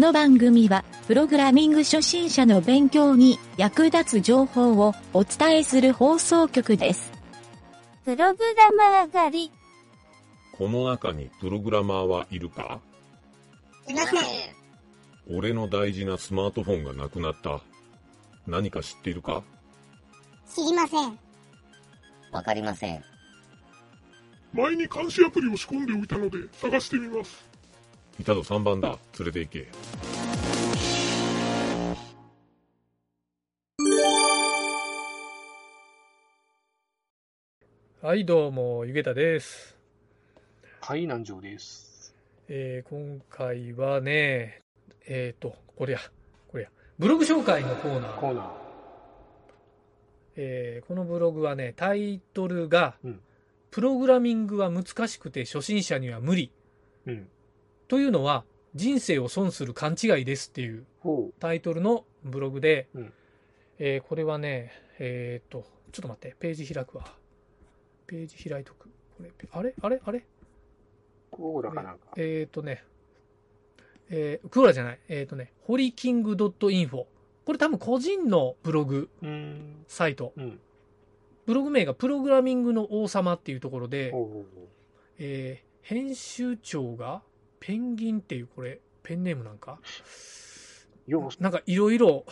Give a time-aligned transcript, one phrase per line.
[0.00, 7.12] の番組は、プログラミング初心者の勉強に役立つ情報をお伝えする放送局です。
[8.04, 9.52] プログラマー狩り。
[10.52, 12.80] この中にプログラマーはいるか？
[13.88, 14.20] いません。
[15.30, 17.60] 俺の大事なスマートフォンがなくなった。
[18.46, 19.42] 何か知っているか？
[20.52, 21.18] 知りません。
[22.32, 23.04] わかりません。
[24.52, 27.49] 前に監視アプリを仕込んでおいたので探してみます。
[28.20, 28.98] いたぞ3番だ。
[29.18, 29.68] 連れて行け。
[38.02, 39.74] はい、どうも、ゆげたです。
[40.82, 42.14] はい、南條です。
[42.48, 44.60] えー今回はね、
[45.06, 46.00] えっ、と、これや、
[46.48, 48.20] これや、ブログ紹介のコーナー。
[48.20, 48.44] コーナー。
[50.36, 53.20] えーこのブログはね、タイトルが、うん
[53.70, 56.50] プログラミングは難しくて初心者には無理。
[57.06, 57.28] うん。
[57.90, 58.44] というのは、
[58.76, 63.12] 人生を損する勘違いですっていうほタイトルのブログで、うん
[63.80, 67.04] えーこれはね、えっ、と、ちょっと待って、ページ開くわ。
[68.06, 68.88] ページ開いとく。
[69.18, 70.18] これ、あれあれあれ？
[70.20, 70.22] う。
[71.32, 72.12] コーラかなんか。
[72.16, 72.84] えっ、とね、
[74.08, 74.98] えークーラーじゃない。
[75.08, 77.06] えっ、とね、ホリキング .info。
[77.44, 79.08] これ多分個人のブログ。
[79.88, 80.32] サイト。
[80.36, 80.60] うん。
[81.44, 84.68] ブログ名がプログラミングの王様っていうところで、ほうほうほ
[85.18, 87.22] えー編集長が
[87.60, 89.78] ペンギンっていうこれ、ペンネームなんか？
[91.06, 91.10] う。
[91.10, 92.24] よなんかいろいろ、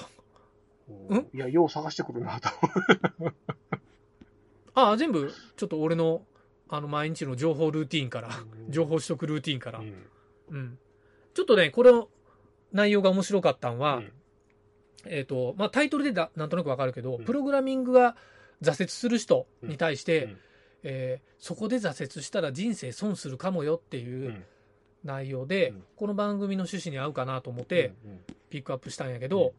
[1.09, 1.19] う、ん？
[1.35, 2.49] いや、よう探してくるなと。
[4.75, 6.25] あ あ、全部ちょっと俺の
[6.69, 10.07] あの毎日の情報ルーティンから、うん情報取得ルーティンからう、ん。
[10.51, 10.79] うん。
[11.35, 12.09] ちょっとね、これの
[12.73, 14.13] 内容が面白かったんは、うん
[15.07, 18.17] えっ、と、まあ、タイトルでだなんとなくわかるけど、うんプログラミングが
[18.63, 20.39] 挫折する人に対して、うん
[20.83, 24.01] えーそこで挫折したら人生損するかもよってう。
[24.01, 24.45] いうん
[25.05, 25.85] 内容で、うん。
[25.97, 29.53] この番組の趣旨に合うかなと思ってうん、ピックアップしたんやけど、うん。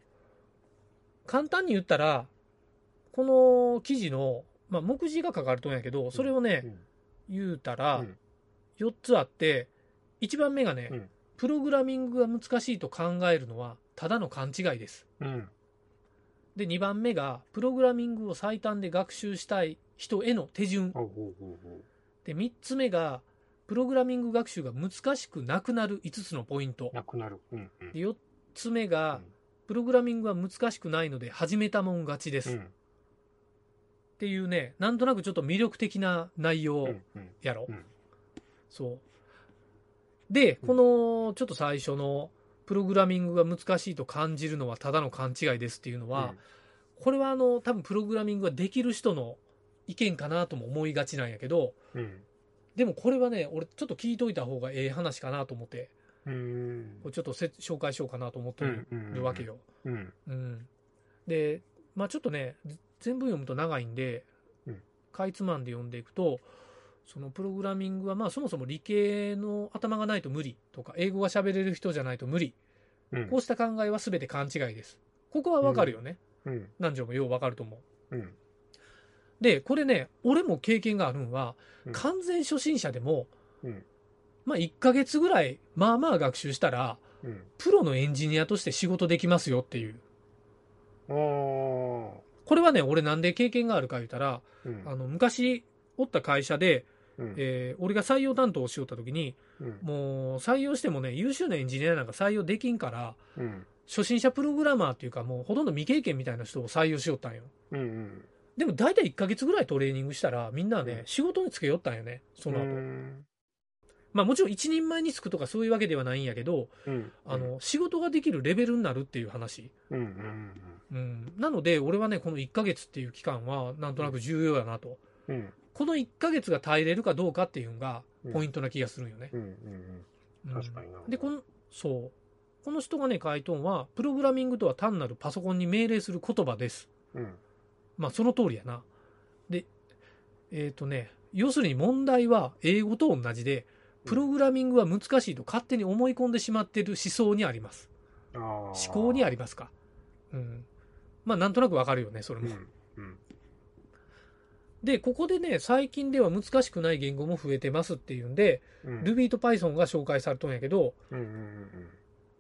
[1.26, 2.28] 簡単に言ったら、
[3.12, 3.24] こ
[3.76, 6.80] の記事の、まあ、目次が書かれとんやけど、それをね、うん。
[7.30, 8.18] 言うたらうん、
[8.80, 9.68] 4つあって、
[10.22, 11.10] 1番目がね、うん。
[11.38, 15.06] プログラミングが難しいと考えるのはただの勘違いです。
[15.20, 15.50] うん。
[16.56, 20.94] で、2番目が、プログラミングを最短で学習したい人への手順。
[22.24, 23.22] で、3つ目が、
[23.70, 26.96] プログラミング学習が難しくなくなる5つのポイントう。。
[26.96, 27.40] なくなる。
[27.52, 27.72] うん。
[27.82, 28.16] うんで、4
[28.56, 29.22] つ目が、
[29.68, 32.50] プログラミングは難しくないので始めたもん勝ちです。
[32.50, 32.68] っうん。
[34.18, 37.04] ていうね、なんとなくちょっと魅力的な内容うん。
[37.16, 37.30] うん。
[37.44, 37.68] やろ。
[37.70, 37.86] うん
[38.72, 39.00] そう。
[40.32, 42.32] で、このちょっと最初の、
[42.66, 46.34] プログラミングが難しいと感じるのはただの勘違いですっていうのは、
[47.00, 49.38] これはあの、多分プログラミングができる人の
[49.86, 52.24] 意見かなとも思いがちなんやけど、うん。
[52.80, 55.90] でもこれはね、俺ちょっと聞いといた方がええ話かなと思って、
[56.26, 57.02] うん。
[57.12, 59.14] ちょっとせ紹介しようかなと思ってうん。
[59.16, 59.58] るわけよ。
[59.84, 60.14] うん。
[60.28, 60.68] うん。
[61.28, 61.62] で、
[61.94, 62.56] まあちょっとね、
[63.02, 64.24] 全部読むと長いんで
[64.66, 64.82] うん、
[65.12, 66.40] かいつまんで読んでいくと、
[67.06, 72.54] そのプログラミングはまあそもそも理系の頭がないと無理とか、英語が喋れる人じゃないと無理。
[73.12, 73.28] うん。
[73.28, 74.98] こうした考えは全て勘違いです。
[75.32, 76.18] ここはわかるよね。
[76.46, 76.70] うん。
[76.80, 77.82] 何条もようわかると思
[78.12, 78.16] う。
[78.16, 78.34] うん。
[79.42, 81.56] で、これね、俺も経験があるんは、
[81.86, 83.26] うん完全初心者でも、
[83.64, 83.84] うん
[84.46, 87.42] まあ1ヶ月ぐらい、まあまあ学習したら、うん。
[87.58, 89.96] プロのエンジニアとして仕事できますよっていう。
[91.10, 91.16] あー
[92.46, 94.84] これはね、俺なんで経験があるか言ったら、うん。
[94.86, 95.64] あの、昔、
[95.98, 96.86] おった会社で、
[97.18, 97.36] うん。
[97.38, 99.78] えー俺が採用担当をしよった時に、うん。
[99.82, 103.66] もう採用してもね、優秀なエンジニアなんか採用できんから、うん。
[103.88, 107.44] 初心者プログラマーっていうか、もうほとんど未経験みたいな人を採用しよったんよ。
[107.72, 107.80] うん。
[107.80, 108.26] うん。
[108.60, 112.66] でも大体1ヶ月ぐらいトレーニングしたら、みんなね、うん仕事に就けよったんよね、その後。
[112.66, 113.26] うん。
[114.12, 117.10] まあもちろん一人前に就くとかそういうわけではないんやけど、うん。
[117.26, 119.72] あの、仕事ができるレベルになるっていう話。
[119.92, 120.00] うん。
[120.00, 120.52] うん。
[120.92, 121.34] うん。
[121.38, 124.98] なので、俺はね、この1ヶ月っていう期間は、なんとなく重要やなと。
[125.30, 125.54] うん。
[125.74, 129.32] この1ヶ月が耐えれるかどうかっていうのが、ポイントな気がするんよね。
[130.54, 131.42] 確かになで、この、
[131.72, 132.12] そう。
[132.66, 136.90] この人がね、書いとんは、プログラミングとは単なるパソコンに命令する言葉です。
[137.16, 137.36] うん。
[138.00, 138.82] まあ、その通りやな。
[139.50, 139.66] で、
[140.52, 143.68] えっ、とね、要するに問題は英語と同じで、
[144.06, 147.90] プログラミングは難しいと勝手に思い込んでしまっている思想にあります。
[148.34, 149.70] 思思考にありますか。
[150.32, 150.66] うん。
[151.26, 152.48] まあ、なんとなくわかるよね、それも。
[152.48, 152.68] うん。
[152.98, 153.18] うん。
[154.82, 159.00] で、ここでね、最近では難しくない言語も増えてますっていうんで、うん。
[159.02, 161.20] Ruby と Python が紹介されとんやけど、うん。
[161.20, 161.90] うん。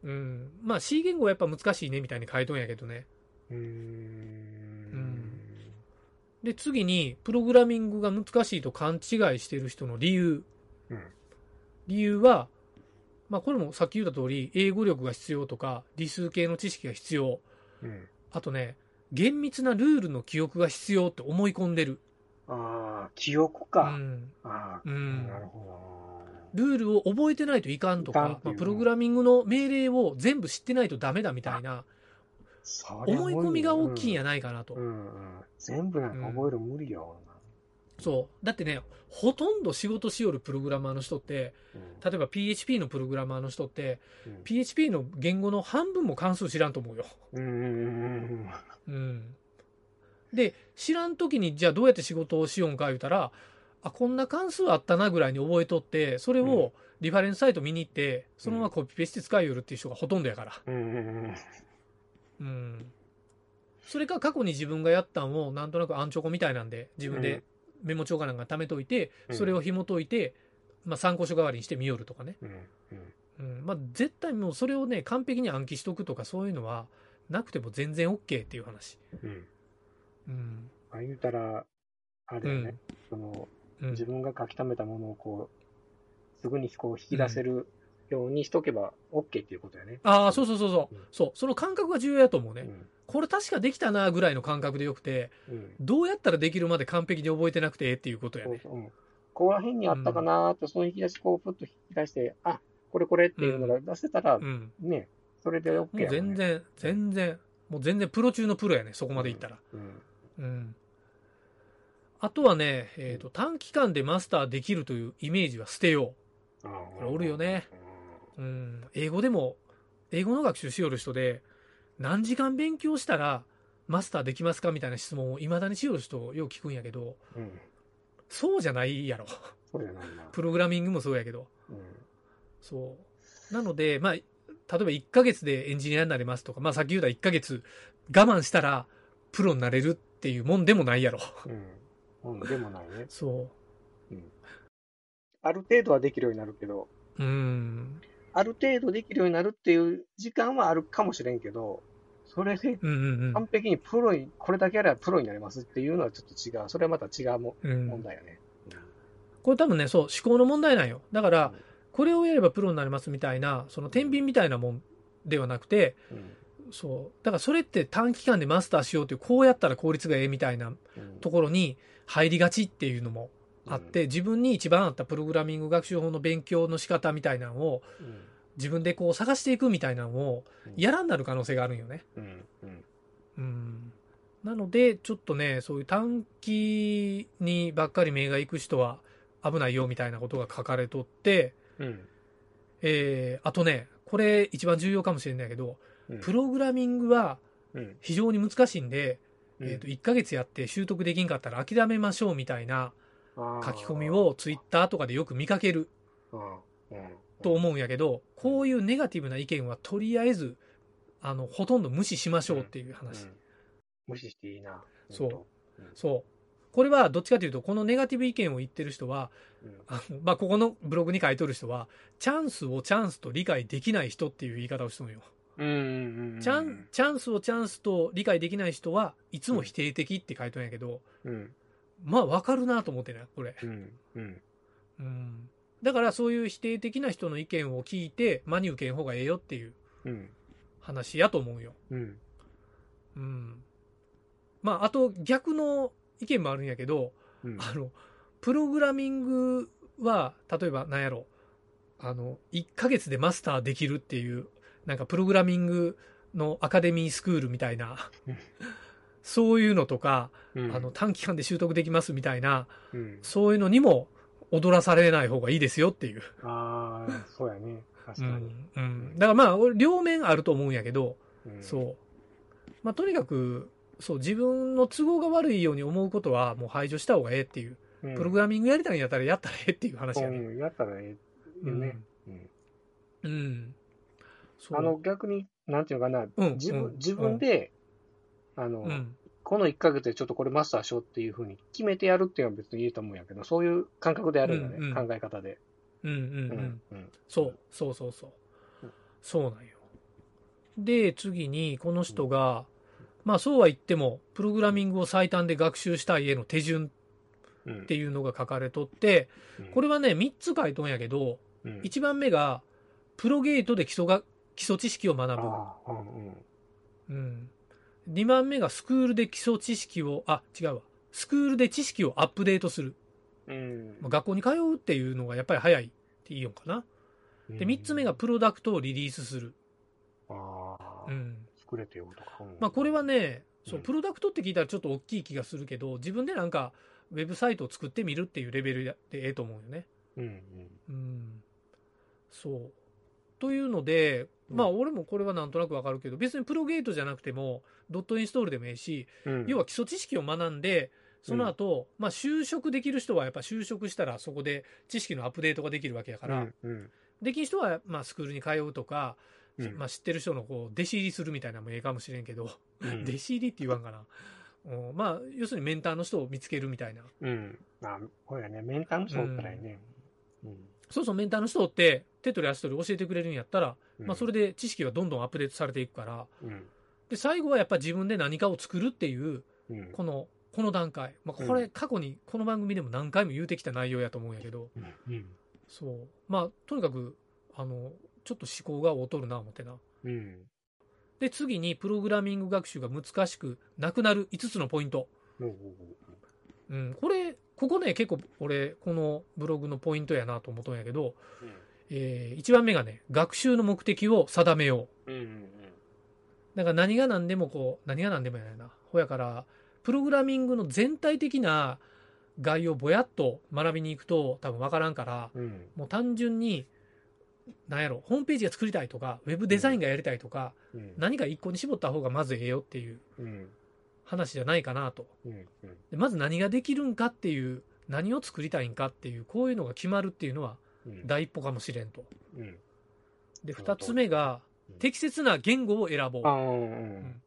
[0.03, 0.51] うん。
[0.63, 3.05] まあ C 言語はやっぱ難しいねみたいに書いとんやけどね。
[3.51, 4.38] うん。
[6.43, 9.01] で、次に、プログラミングが難しいと勘違い
[9.39, 10.43] している人の理由。
[10.89, 11.03] うん。
[11.87, 12.47] 理由は、
[13.29, 17.39] まあこれもさっき言った通り、英語力が必要とか、理数系の知識が必要。
[17.83, 18.07] うん。
[18.31, 18.77] あとね、
[19.11, 21.99] 厳密なルールの記憶が必要って思い込んでる。
[22.47, 23.83] ああ、記憶うか。
[23.89, 24.31] ん。
[24.43, 25.69] ああ、うんなるほ
[26.53, 31.83] ルールを覚えてないといかんとかまあ、プログラミングの命令を全部知ってないとダメだみたいな
[33.05, 34.75] 思い込みが大きいんやなないかなと。
[34.75, 35.38] うんうん。
[35.59, 37.17] 全部なんか覚えるの無理よ。
[37.99, 38.45] そう。
[38.45, 47.05] だってね、ほとんど仕事しよるプログラマーの人って、うん例えば PHP のプログラマーの人って、うん PHP の言語の半分も関数知らんと思うよ。
[47.33, 48.49] うんうんうん
[48.87, 49.35] うん。
[50.33, 53.31] で、知らん時にじゃあどうやって仕事をしようんか言うたら、
[53.81, 56.71] あ、こんな関数あったなぐらいに覚えとって、それを
[57.01, 60.61] リファレンスサイト見に行って、そのままコピペして使いよるっていう人がほとんどやから。
[60.67, 61.35] うんうんうん
[62.41, 62.91] うん。
[63.89, 67.41] それか過去に自分がやったんをなんとなくアンチョコみたいなんで自分で
[67.83, 70.35] メモ帳かなんか貯めといて、うんそれを紐解いて、
[70.85, 72.35] まあ、参考書代わりにしてみよるとかね。
[72.43, 72.57] うんうん
[73.39, 73.65] うん。
[73.65, 76.85] まあ、絶対もうそれをね、完璧に暗記しとくとかそういうのは
[77.29, 78.99] なくても全然 OK っていう話。
[79.23, 79.47] うん。
[80.27, 80.69] うん。
[80.91, 81.65] ああ言うたら、
[82.27, 82.75] あれよね、
[83.09, 83.47] その、
[83.81, 83.91] うん。
[83.91, 87.67] 自分が書き溜めたものをこう、すぐにこう引き出せる
[88.15, 89.99] ようにしとけば OK っていうことやね。
[90.03, 90.95] ああ、そうそうそうそう。
[90.95, 91.31] うんそう。
[91.35, 92.61] その感覚が重要やと思うね。
[92.61, 92.87] うん。
[93.07, 95.71] これ確かできたなぐらいの感覚でよくて、うん。
[95.79, 98.59] どうやったらできるまで完璧に覚えてなくてええっていうことやね。
[98.63, 98.79] そうそう。
[98.79, 98.85] うん。
[99.33, 102.59] ここら辺にあったかなーって、その引き出しこう、ふっと引き出して、あ、
[102.91, 104.71] これこれっていうのが出せたら、うん。
[104.79, 105.07] ね、
[105.41, 106.35] それで OK やねもう全。
[106.35, 107.39] 然、全然、
[107.69, 109.57] もう全然プロ中のプロやね、そこまでいったら。
[109.73, 110.03] うん。
[110.39, 110.75] うん。
[112.21, 116.13] あとはね、えっ、と、短期間でマスターできるというイメージは捨てよ
[116.63, 117.67] ああこれおるよね。
[118.39, 118.41] う。
[118.41, 118.83] うん。
[118.93, 119.57] 英語でも、
[120.11, 121.41] 英語の学習しよる人で、
[121.99, 123.43] 何時間勉強したら
[123.87, 127.59] マスターできますかみたいな質問を未だにしよる人よう聞くんやけど、うん。
[128.29, 129.25] そうじゃないやろ。
[130.31, 131.47] プログラミングもそうやけど。
[131.69, 131.77] うん。
[132.61, 132.97] そ
[133.51, 133.53] う。
[133.53, 134.23] なので、まあ、例え
[134.69, 137.63] ば1ヶ月でエンジニアになれますとか、まあさっき言った1ヶ月
[138.15, 138.85] 我慢したら
[139.31, 141.19] プロになれるっていうもんでもないやろ。
[142.23, 142.33] うん。
[142.33, 143.05] うん、でもないね。
[143.07, 143.49] そ
[145.41, 146.87] ある程度はできるようになるけど、
[147.17, 147.23] う。
[147.23, 148.01] うん。
[148.33, 151.81] ある程度できるようになるっていう時間はあるかもしれんけど、
[152.25, 156.69] それで完璧にプロに、これだけやればプロになれますっていうのはちょっと違う。
[156.69, 157.71] それはまた違うもうん。
[157.71, 157.87] うん。
[157.87, 158.39] 問題よね。
[159.41, 161.01] これ多分ね、そう、思考の問題なんよ。
[161.11, 161.61] だからうん、
[161.91, 164.83] これをやればプロになりますみたいな、その天秤みたいなもん
[165.25, 166.71] ではなくて、うん。
[166.71, 167.23] そう。
[167.23, 170.75] だからそれって短期間でマスターしようという、こうやったら効率がええみたいなうん
[171.19, 173.29] ところに入りがちっていうのも
[173.67, 178.29] あって、自分に一番合ったプログラミング学習法の勉強の仕方みたいなのをうん。
[178.59, 180.43] 自分でこう探していくみたいなのを
[180.75, 182.03] やらんなる可能性があるんよね。
[182.17, 182.45] うん。
[182.63, 182.83] うん。
[183.37, 183.93] うん。
[184.43, 188.99] なので、ちょっとね、そういう短期にばっかり目が行く人は
[189.43, 191.99] 危ないよみたいなことが書かれとって、うん。
[192.81, 195.77] えー、あとね、これ一番重要かもしれないけど、
[196.09, 197.37] うんプログラミングは
[197.73, 197.95] うん。
[198.01, 199.19] 非常に難しいんで、
[199.61, 202.91] うんえっ、と、1ヶ月やって習得できんかったら諦めましょうみたいなあー
[203.63, 205.89] 書き込みをツイッターとかでよく見かける
[206.31, 206.59] うんうん
[207.41, 210.57] と思うんやけど、こういうネガティブな意見はとりあえず、
[211.21, 213.23] あの、ほとんど無視しましょうっていう話。
[213.23, 213.33] うん
[214.09, 214.83] 無視していいな。
[215.11, 215.45] そう本
[215.93, 216.31] そう。
[216.71, 219.31] これはどっちかというと、このネガティブ意見を言ってる人は、
[219.87, 221.87] あのまあ、ここのブログに書いとる人は、
[222.19, 225.21] チャンスをチャンスと理解できない人っていう言い方をしてるのよ。
[225.57, 225.73] うんうん
[226.35, 226.39] うん。
[226.41, 231.51] チャンスをチャンスと理解できない人はいつも否定的って書いとんやけど、うん。
[232.03, 233.55] まあわかるなと思ってね、これ。
[233.61, 233.91] うん。
[234.15, 234.41] うん。
[234.99, 235.49] うん。
[235.83, 239.73] だからそういう否定的な人の意見を聞いて、真に受けん方がええよっていう
[240.05, 240.29] うん。
[240.79, 241.73] 話やと思うよ。
[241.91, 242.17] うん。
[243.15, 243.63] うん。
[244.61, 247.13] まあ、あと逆の意見もあるんやけど、
[247.43, 247.57] うん。
[247.59, 247.91] あの、
[248.41, 251.27] プログラミングは、例えば何やろ、
[251.99, 254.47] あの、1ヶ月でマスターできるっていう、
[254.85, 255.97] なんかプログラミング
[256.33, 258.37] のアカデミースクールみたいなうん、
[259.23, 263.19] そういうのとか、うんあの、短期間で習得できますみたいな、うん。
[263.21, 264.07] そういうのにも
[264.51, 266.21] 踊らされない方がいいですよっていう。
[266.43, 267.83] ああ、そうやね。
[268.05, 268.31] 確かに。
[268.31, 268.73] うん。
[268.75, 269.13] うん。
[269.17, 271.95] だからまあ、俺両面あると思うんやけど、うんそう。
[272.83, 277.71] まあ、とにかく、そう、自分の都合が悪いように思うことはもう排除した方がええっていう。
[277.71, 277.79] うん
[278.15, 280.37] プログラミングやりたいんやったらやったらええっていう話やね。
[280.37, 281.17] うん、やったらえ
[281.65, 281.97] えよね。
[282.27, 282.49] うん
[283.23, 283.75] うん。
[284.71, 287.71] あの、逆に、なんていうのかな、うん自分、うん自分で、
[288.59, 289.15] あの、うん。
[289.43, 295.57] この1ヶ月でちょっとこれマスターしようっていうふうに決めてやるっていうのは別にいいと思うんやけど、そういう感覚でやるんだね、うんうん考え方で。
[296.03, 296.19] うんうんう。
[296.19, 296.81] うんん。
[296.91, 297.09] うん。
[297.27, 298.31] そう、そうそうそう
[298.83, 298.91] うん。
[299.21, 299.77] そうなんよ。
[300.77, 302.65] で、次に、この人が、
[303.23, 306.91] まあそうは言っても、プログラミングを最短で学習したいへの手順
[307.65, 307.81] うん。
[307.83, 309.29] っていうのが書かれとって、
[309.73, 312.61] これはね、3つ書いとんやけど、うん、1番目が、
[313.17, 314.21] プロゲートで基礎が、
[314.55, 315.47] 基礎知識を学ぶ。
[315.47, 316.45] ああ、うんうん。
[317.09, 317.49] うん。
[318.09, 320.81] 2番目がスクールで基礎知識を、あ、違うわ。
[321.11, 322.95] スクールで知識をアップデートする。
[323.47, 325.89] うんまあ学校に通うっていうのがやっぱり早いっ
[326.23, 326.85] ていいのかな。
[327.49, 329.53] で、3つ目がプロダクトをリリースする。
[330.29, 331.37] ああ、うん。
[331.57, 332.37] 作れてよとか。
[332.41, 336.73] うんまあこれはね、そうう、んプロダクトって聞いたらちょっと大きい気がするけど、自分でなんか、
[337.11, 339.87] ウェブサイトを作ってみるっていうレベルでええと思うよね。
[340.17, 340.41] うんうん。
[340.89, 341.43] うん。
[342.29, 342.71] そう。
[343.39, 350.91] というので、まあ俺もこれはなんとなくわかるけど、別にプロゲートじゃなくても、ドットインストールでもいいし、うん要は基礎知識を学んで、
[351.21, 356.47] その後、まあ就職できる人はやっぱ就職したらそこで知識のアップデートができるわけやから、
[357.21, 359.17] できる人はまあスクールに通うとか、
[359.57, 362.49] うんまあ知ってる人のこう弟子入りするみたいなのもええかもしれんけど、
[362.81, 364.05] うん 弟子入りって言わんかな。
[364.65, 367.01] うんまあ、要するにメンターの人を見つけるみたいな。
[367.21, 367.57] うん。
[367.81, 369.79] まあ、これはね、メンターの人おったらいいね。
[370.43, 370.57] うん。
[370.89, 376.63] そうそう、メンターの人って手取り足取り教えてくれるんやったら、うんまあそれで知識がどんどんアップデートされていくから、うん。
[377.09, 379.91] で、最後はやっぱ自分で何かを作るっていう、うん。
[379.91, 381.15] この、この段階。
[381.25, 384.69] まあこれ過去にこの番組でも何回も言うてきた内容やと思うんやけど、
[385.07, 385.25] うん。
[385.67, 386.07] そう。
[386.27, 387.15] まあ、とにかく、
[387.55, 387.91] あの、
[388.23, 389.77] ちょっと思考が劣るな、思ってな。
[390.03, 390.37] うん。
[391.19, 395.07] で、次に、プログラミング学習が難しくなくなる5つのポイント。
[396.69, 401.15] うん、これ、ここね、結構俺、このブログのポイントやなと思ったんやけど、
[401.89, 405.11] え1番目がね、学習の目的を定めよう。
[405.11, 405.17] うん。
[405.17, 405.49] うん。
[406.55, 408.69] だから何が何でもこう、何が何でもやないな。
[408.91, 409.45] ほやから、
[409.83, 411.79] プログラミングの全体的な
[412.41, 415.65] 概要をぼやっと学びに行くと多分わからんから、うん。
[415.75, 416.67] もう単純に、
[417.67, 420.93] なんやろ、ホームページが作りたいとか、ウェブデザインがやりたいとか、うん。
[420.97, 423.49] 何か一個に絞った方がまずええよっていううん。
[424.03, 425.07] 話じゃないかなと。
[425.25, 425.45] うん。
[425.91, 430.57] でまず何ができるんかっていう、何を作りたいんかっていう、こういうのが決まるっていうのはうん。
[431.05, 432.03] 第一歩かもしれんと。
[432.37, 432.57] うん。
[433.43, 437.21] で、二つ目がうん、適切な言語を選ぼううん。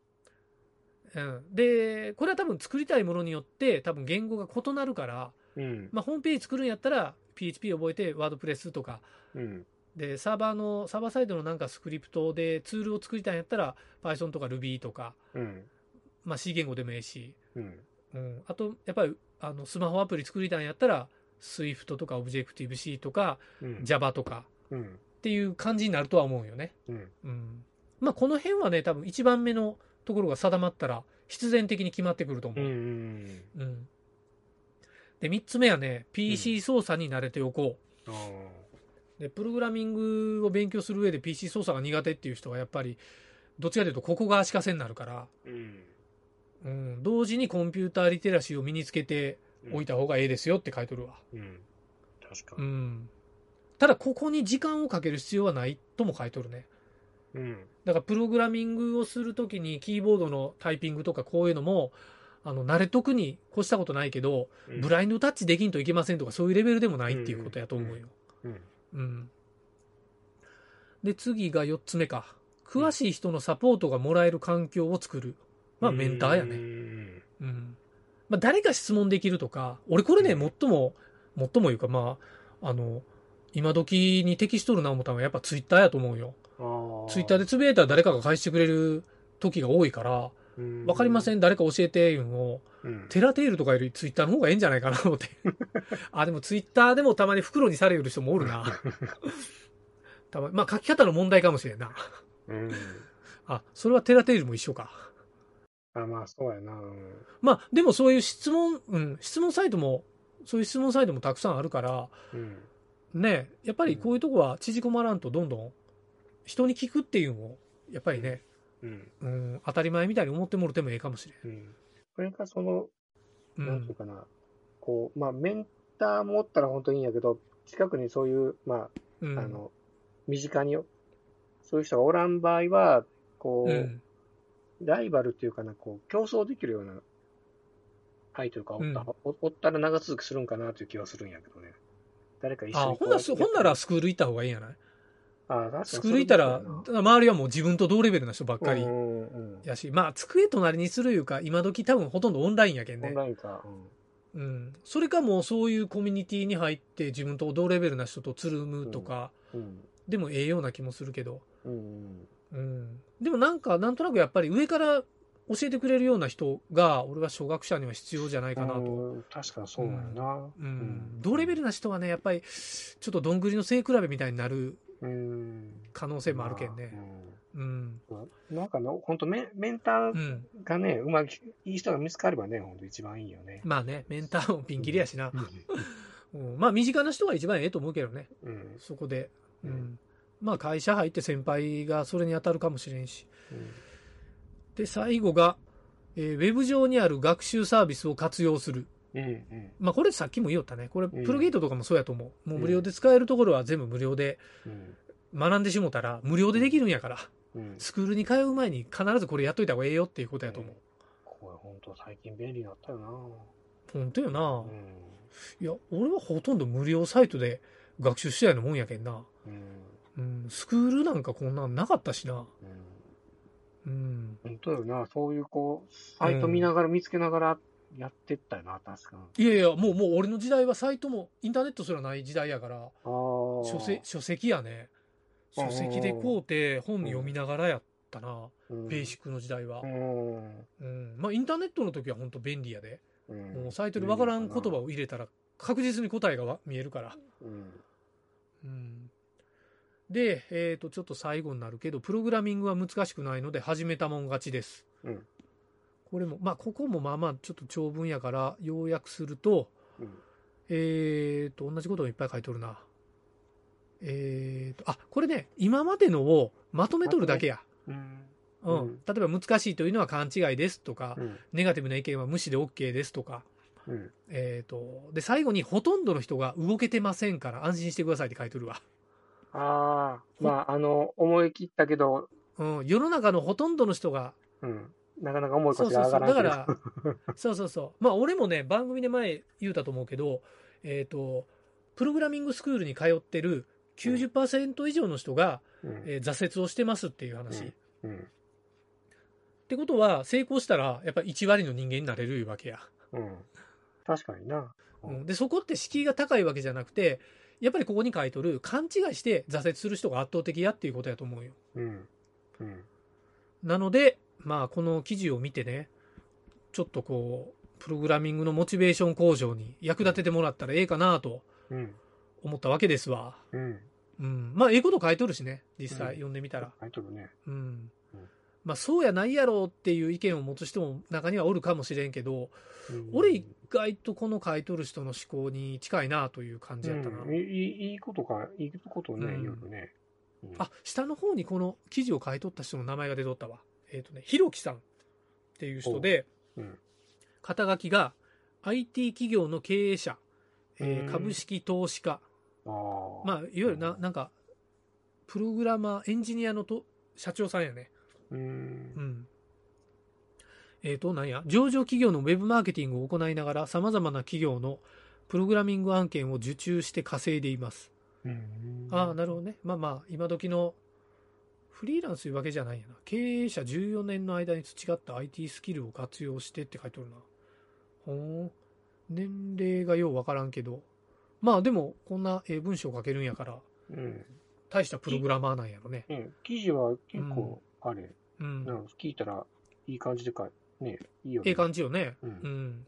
[1.15, 5.89] うん、で、これは多分作りたいものによって、多分言語が異なるから、うん。
[5.93, 9.01] まあ、ホームページ作るんやったら、PHP 覚えて、ワードプレスとか、
[9.35, 9.67] うん。
[9.97, 15.65] で、サーバーの、サーバーサイドのなんかスクリプトでツールを作りたいんやったら、Python とか Ruby とか、うん。
[16.25, 17.79] まあ、C 言語でもいいし、うん。
[18.15, 21.09] うん、あと、やっぱり、あの、スマホアプリ作りたいんやったら、
[21.43, 23.81] Swift とか Objective-C とか、うん。
[23.83, 24.83] Java とかうん。
[24.83, 24.85] っ
[25.21, 26.73] ていう感じになるとは思うよね。
[26.89, 27.09] うん。
[27.25, 27.65] うん。
[28.01, 32.67] まあ、この辺はね、多分1番目のところが定まったら、必然的に決まってくると思うん。
[32.67, 32.71] う。
[32.71, 33.43] うん。
[33.57, 33.89] うん。
[35.21, 37.77] で、3つ目はね、PC 操作に慣れておこ。
[38.07, 38.11] う。
[39.21, 42.99] で、プログラミングを勉強する上で PC 操作が苦手っていう人はやっぱり、
[43.59, 45.79] どっちかというとここが足かせになるから、うん。
[46.65, 49.39] うん、同時にコンピューターリテラシーを身につけて
[49.71, 51.15] おいた方がええですよって書いてるわ。
[51.33, 51.61] うん。
[52.29, 52.67] 確かうに。
[52.67, 53.09] ん。
[53.79, 56.67] ただ、ここに時間をかける必要はないとも書いてるね。
[57.35, 57.57] うん。
[57.85, 61.93] だから、プログラミングをするときに、キーボードのタイピングとかこういうのも、
[62.45, 64.49] あの、慣れとくに越したことないけど、
[64.81, 68.09] ブラインドタッチできんといけませんとか、そういうレベルでもないっていうことやと思うよ。
[68.45, 68.61] うん。
[68.95, 69.31] うん。
[71.03, 72.37] で、次が4つ目か。
[72.65, 75.35] 詳しい人のサポートがもらえる環境を作る。
[75.81, 76.57] まあ、メンターやうね。
[76.57, 77.23] ん。
[77.41, 77.77] うん。
[78.33, 80.95] まあ、誰か質問できるとか、俺これね、うん最も、
[81.37, 82.17] 最も言うか、ま
[82.63, 83.03] あ、あの、
[83.53, 86.35] 今時に適しとるな思ったのはやっぱツイッターやと思うよ。
[87.11, 89.05] ツイッターでつぶやいたら誰かが返してくれる
[89.39, 93.07] 時が多いから、うん、わかりません、誰か教えて、いうのを、うん。
[93.11, 95.29] テラテールとかよりツイッターの方がええんじゃないかな、思って。
[96.11, 98.65] あ、でもツイッターでもたまに袋にされる人もおるな。
[100.31, 101.91] たままあ書き方の問題かもしれんな。
[102.49, 102.71] うん。
[103.47, 104.91] あ、それはテラテールも一緒か。
[105.95, 106.73] あ、まあ、そうやな。
[106.73, 110.05] うんまあ、でもそういう質問、うん、質問サイトも、
[110.45, 112.57] そういう質問サイトもたくさんあるから、うん。
[113.15, 115.73] ね、やっぱりこういうとこは縮こまらんとどんどん
[116.45, 117.59] 人に聞くっていうのも、
[117.91, 118.43] やっぱりね、
[118.83, 119.13] うん。
[119.21, 121.53] うん、当たり前みたいに思ってもろてもええかもしれん。
[121.53, 121.75] うん。
[122.17, 122.87] これがその、
[123.59, 123.67] うん。
[123.67, 124.25] なんていうかな、
[124.81, 125.67] こう、まあ、メン
[125.99, 128.89] ター持ったら本当にいいんやけど、近くにそういう、ま
[129.21, 129.39] うん。
[129.39, 129.71] あ、あの、
[130.27, 130.77] 身近に、
[131.63, 133.05] そういう人がおらん場合は、
[133.39, 134.03] こう、うん。
[134.85, 136.95] ライバルっていうかな、こう、競争できるような
[138.35, 141.73] 相手とかおった,、おおったら長続きするんかなという気はするんやけどね。
[142.41, 144.77] 誰か一緒あ、にほんなら、ほんならスクール行った方がいいんやない？
[145.49, 153.15] あ確かにスクール行ったら、周りはもう自分と同レベルな人ばっかりうんうんうんやし、まあ、机隣にするいうか、今時多分ほとんどオンラインやけんオンね。
[153.15, 153.63] ラインか。
[154.35, 154.75] うん。
[154.83, 159.85] それかもうそういうコミュニティに入って自分と同レベルな人とつるむとか、うん。
[160.09, 161.43] でもええような気もするけど。
[161.65, 161.73] うん。
[161.73, 162.29] うん。
[162.53, 163.01] うん。
[163.21, 165.03] でもなんか、なんとなくやっぱり上から
[165.49, 168.81] 教えてくれるような人が、俺は小学者には必要じゃないかなと。
[168.81, 170.51] うん確かにそうなんやな。
[170.59, 171.21] うん。
[171.21, 175.73] 同レベルな人はね、やっぱり、ちょっとどんぐりの背比べみたいになるうん。
[175.93, 176.93] 可能性もあるけんね。
[177.55, 178.01] うん。
[178.11, 178.57] うん。
[178.57, 180.47] なんかの、本当メンメンターうん。
[180.65, 181.29] がね、うまく、
[181.65, 183.61] いい人が見つかればね、本当一番いいよね。
[183.65, 185.29] まあね、メンターもピンキリやしな。
[185.29, 185.33] う
[186.35, 188.29] うん、まあ身近な人が一番ええと思うけどね。
[188.43, 188.47] ん。
[188.47, 188.77] うん。
[188.79, 189.31] そこで。
[189.65, 189.99] ううんん。
[190.43, 193.27] まあ会社入って先輩がそれに当たるかもしれんし。
[194.77, 195.57] で、最後が、
[196.17, 198.87] えーウェブ上にある学習サービスを活用する。
[199.15, 199.25] うん。
[199.25, 199.71] うん。
[199.79, 200.89] まあこれさっきも言おったね。
[200.89, 202.51] これ、んプロゲートとかもそうやと思う。
[202.51, 204.95] もう無料で使えるところは全部無料でうん。
[205.35, 207.19] 学んでしもたら無料でできるんやから、
[207.55, 207.75] うん。
[207.79, 210.75] スクールに通う前に必ずこれやっといた方がええよっていうことやと思う。
[211.25, 213.09] これ本当最近便利になったよな。
[213.93, 214.41] 本当よな。
[214.41, 214.67] うん。
[215.61, 217.61] いや、俺はほとんど無料サイトで
[218.01, 219.23] 学習したようなもんやけんな。
[219.47, 219.82] うん。
[220.45, 222.47] うん、スクールなんかこんなんなかったしな。
[223.87, 223.93] うん。
[223.93, 224.39] うん。
[224.43, 225.07] 本当よな。
[225.07, 227.59] そういうこう、サイト見ながら、見つけながら
[227.97, 229.45] やってったよな、確かに。
[229.45, 232.91] いやいや、もう、もう俺の時代はサイトも、インターネットすらない時代やから。
[233.05, 234.89] 書籍、書籍やね。
[235.53, 238.49] 書籍で買うて本読みながらやったな。
[238.71, 239.87] うんベーシックの時代はう。
[239.87, 240.67] ん。
[240.81, 241.15] うん。
[241.19, 243.01] まあ、インターネットの時は本当便利やで。
[243.29, 247.17] うんもうサイトでわからん言葉を入れたら確実に答えがわ見えるから。
[247.43, 247.73] うん。
[248.65, 249.02] うん。
[250.13, 254.85] で、えっ、と、ちょっと最後になるけど、プログラミングは難しくないので始めたもん勝ちです。
[255.05, 255.27] うん
[256.13, 260.09] これも、まあ、ここもまあまあ、ちょっと長文やから、要約すると、うん
[260.69, 262.79] えっ、と、同じことをいっぱい書いとるな。
[264.03, 267.61] えっ、と、あ、これね、今までのをまとめとるだけや。
[267.89, 267.95] うん。
[268.63, 268.81] うん。
[268.81, 271.39] うん例えば、難しいというのは勘違いですとか、うん。
[271.53, 273.43] ネガティブな意見は無視で OK ですとか、
[273.87, 274.11] うん。
[274.29, 278.81] えっ、と、で、最後にほとんどの人が動けてませんから安心してくださいって書いてるわ。
[279.53, 282.29] ああ、まあ、あの、思い切ったけど、
[282.59, 284.33] うん、世の中のほとんどの人が、
[284.63, 284.93] うん。
[285.21, 286.13] なかなか重いそうそうそう。
[286.13, 287.15] 腰が上がらんだけど。
[287.15, 288.05] から、そうそうそう。
[288.05, 290.41] まあ、俺もね、番組で前言うたと思うけど、
[290.83, 291.47] えっ、と、
[291.97, 293.67] プログラミングスクールに通ってる
[293.99, 296.03] 90%以上の人が、うん。
[296.07, 297.65] えー挫折をしてますっていう話。
[297.65, 297.73] っ
[298.05, 298.27] うん。
[299.69, 302.81] てことは、成功したら、やっぱり1割の人間になれるわけや。
[303.13, 303.37] うん。
[304.07, 304.75] 確かにな。
[305.05, 307.21] うん、で、そこって敷居が高いわけじゃなくて、
[307.63, 311.53] やっぱりここに書いとる、勘違いして挫折する人が圧倒的やっていうことやと思うよ。
[311.77, 312.09] うん。
[312.59, 312.81] うん。
[313.63, 315.89] なので、まあ、この記事を見てね、
[316.73, 321.95] ちょっとこう、プログラミングのモチベーション向上に役立ててもらったらええかなとうん。
[322.43, 323.37] 思ったわけですわ。
[323.53, 323.79] うん。
[324.19, 324.53] うん。
[324.57, 326.73] まあ、ええこと書いとるしね、実際うん読んでみたら。
[326.81, 327.31] 書いとるね。
[327.47, 327.91] うんうん。
[328.65, 332.51] まあ、そうやないやろうっていう意見を持つ人も中にはおるかもしれんけど、
[332.91, 337.23] うん俺意外とこの書いとる人の思考に近いなという感じやったな。
[337.23, 339.93] うんいいいいことか、いいことね、うん言うとね。
[340.43, 343.61] うんあ、下の方にこの記事を書いとった人の名前が出とったわ。
[343.93, 344.79] えっ、とね、ひろきさんっ
[345.59, 346.79] ていう人で、うん。
[347.41, 348.15] 肩書きが
[348.63, 350.19] IT 企業の経営者、
[350.81, 352.21] えーうん株式投資家。
[352.65, 354.31] まあ、いわゆるな、なんか、
[355.27, 356.85] プログラマー、エンジニアのと
[357.17, 357.91] 社長さんやね。
[358.33, 358.37] う。
[358.37, 358.43] うん
[359.01, 359.27] ん。
[360.83, 364.81] えっ、と、なんや、上場企業のウェブマーケティングを行いながら、様々な企業の
[365.29, 367.93] プログラミング案件を受注して稼いでいます。
[368.25, 368.89] うん。
[368.91, 369.57] ああ、なるほどね。
[369.63, 370.75] まあまあ、今時の
[371.71, 372.95] フリーランスいうわけじゃないんやな。
[373.05, 377.17] 経営者14年の間に培った IT スキルを活用してって書いてあるな。
[378.05, 378.51] ほーん。
[379.11, 380.83] 年齢がようわからんけど。
[381.41, 383.59] まあでも、こんなええ文章書けるんやから、
[383.91, 384.25] うん。
[384.71, 386.07] 大したプログラマーなんやろね。
[386.09, 386.35] うん。
[386.45, 388.11] 記事は結構、あれ、
[388.43, 388.65] うん。
[388.65, 389.47] なんか聞いたら、
[389.87, 390.49] いい感じでか
[390.81, 391.51] い、ね、いいよね。
[391.51, 392.17] ええ感じよね。
[392.23, 392.87] ううんん。